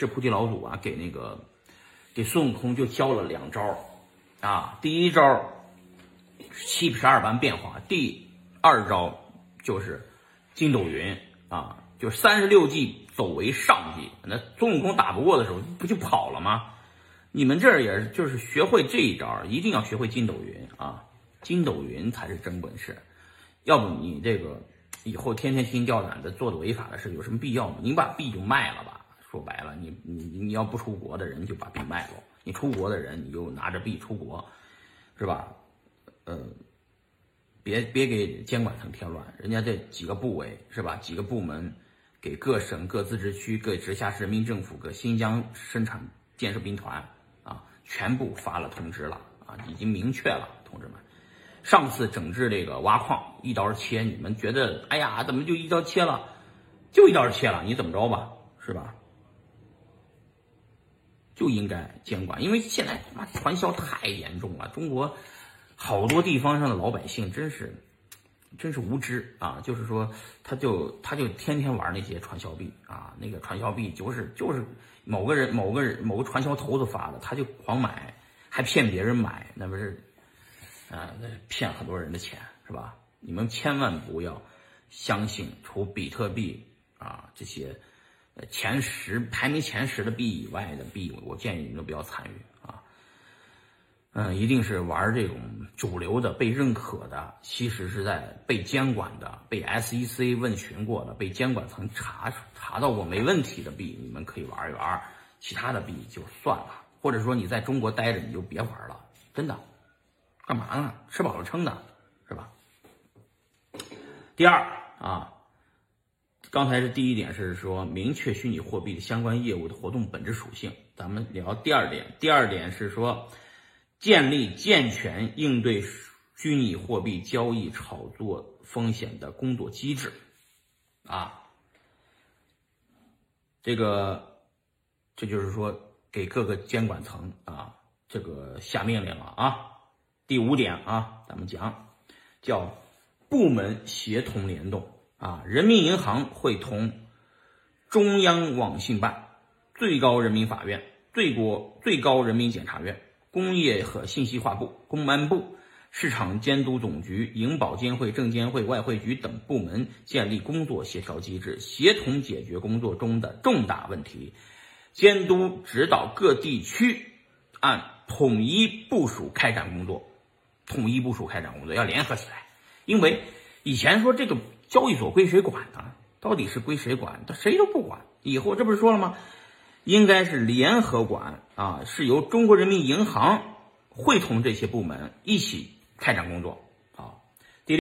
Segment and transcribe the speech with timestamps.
[0.00, 1.44] 是菩提老祖啊，给那个
[2.14, 3.78] 给孙悟空就教了两招
[4.40, 4.78] 啊。
[4.80, 5.52] 第一招
[6.54, 8.30] 七十二般变化，第
[8.62, 9.20] 二招
[9.62, 10.08] 就是
[10.54, 11.18] 筋斗云
[11.50, 14.08] 啊，就三十六计走为上计。
[14.24, 16.72] 那孙悟空打不过的时候，不就跑了吗？
[17.30, 21.04] 你们这儿也，就是学会这一招，一定要学会筋斗云啊，
[21.42, 22.96] 筋斗云才是真本事。
[23.64, 24.62] 要不你这个
[25.04, 27.76] 以后天天心吊胆的做的违法的事，有什么必要吗？
[27.82, 28.99] 你把币就卖了吧。
[29.30, 34.44] 说白了，你你你要不出国的人就把币卖了，你出国的人你就拿着币出国，
[35.16, 35.54] 是吧？
[36.24, 36.36] 呃，
[37.62, 40.96] 别别给监管层添乱，人家这几个部委是吧？
[40.96, 41.72] 几个部门
[42.20, 46.04] 给各省、各自治区、各直辖市人民政府、各新疆生产
[46.36, 47.08] 建设兵团
[47.44, 50.96] 啊，全部发了通知了啊，已经明确了，同志们。
[51.62, 56.28] 上次整治这个挖矿一刀切，你们觉得哎呀，怎么就一刀切了？
[56.90, 58.32] 就一刀切了，你怎么着吧？
[58.58, 58.94] 是吧？
[61.40, 64.68] 就应该监管，因为现在他妈传销太严重了。
[64.74, 65.16] 中国
[65.74, 67.82] 好多地方上的老百姓真是，
[68.58, 69.58] 真是无知啊！
[69.64, 70.12] 就是说，
[70.44, 74.62] 他就他就天天玩那些传销币啊，那个传销币就是就是
[75.04, 78.12] 某个人某个人某个传销头子发的，他就狂买，
[78.50, 79.98] 还骗别人买，那不是
[80.90, 81.14] 啊？
[81.22, 82.96] 那骗很多人的钱是吧？
[83.18, 84.42] 你们千万不要
[84.90, 86.66] 相信除比特币
[86.98, 87.80] 啊这些。
[88.48, 92.82] 前十排名前十的币以外的币，我建议你们都不要参与啊。
[94.12, 95.38] 嗯，一定是玩这种
[95.76, 105.00] 主流的、被认可的，其实是在被监管的、被 SEC 问询过的、被监管层查查到过没问题的币，你们可以玩一玩。
[105.38, 109.00] 其他的币就算了，或者说你在中国待着你就别玩了，
[109.32, 109.58] 真的。
[110.46, 110.94] 干嘛呢？
[111.10, 111.82] 吃饱了撑的，
[112.28, 112.50] 是吧？
[114.36, 114.66] 第二
[114.98, 115.32] 啊。
[116.50, 120.72] 刚才是第一点，是说明确虚拟货币的相关业务的活动本质属性。
[120.96, 123.30] 咱们聊第二点，第二点是说
[124.00, 125.84] 建立健全应对
[126.36, 130.12] 虚拟货币交易炒作风险的工作机制。
[131.06, 131.40] 啊，
[133.62, 134.40] 这个
[135.14, 137.76] 这就是说给各个监管层啊
[138.08, 139.68] 这个下命令了啊。
[140.26, 141.88] 第五点啊，咱们讲
[142.42, 142.76] 叫
[143.28, 144.88] 部门协同联动。
[145.20, 146.92] 啊，人民银行会同
[147.90, 149.28] 中央网信办、
[149.74, 150.82] 最高人民法院、
[151.12, 155.56] 最国最高人民检察院、工业和信息化部、公安部、
[155.90, 164.32] 市场监督总局、银保监会、证监会、外汇局等部门建立工作协调机制，协同解决工作中的重大问题，
[164.94, 167.12] 监督指导各地区
[167.60, 170.08] 按统一部署开展工作，
[170.64, 172.46] 统一部署开展工作要联合起来，
[172.86, 173.24] 因为
[173.62, 174.38] 以前说这个。
[174.70, 175.84] 交易所归谁管呢？
[176.20, 177.24] 到底是归谁管？
[177.26, 178.00] 他谁都不管。
[178.22, 179.16] 以后这不是说了吗？
[179.84, 183.42] 应该是联合管啊，是由中国人民银行
[183.88, 186.62] 会同这些部门一起开展工作。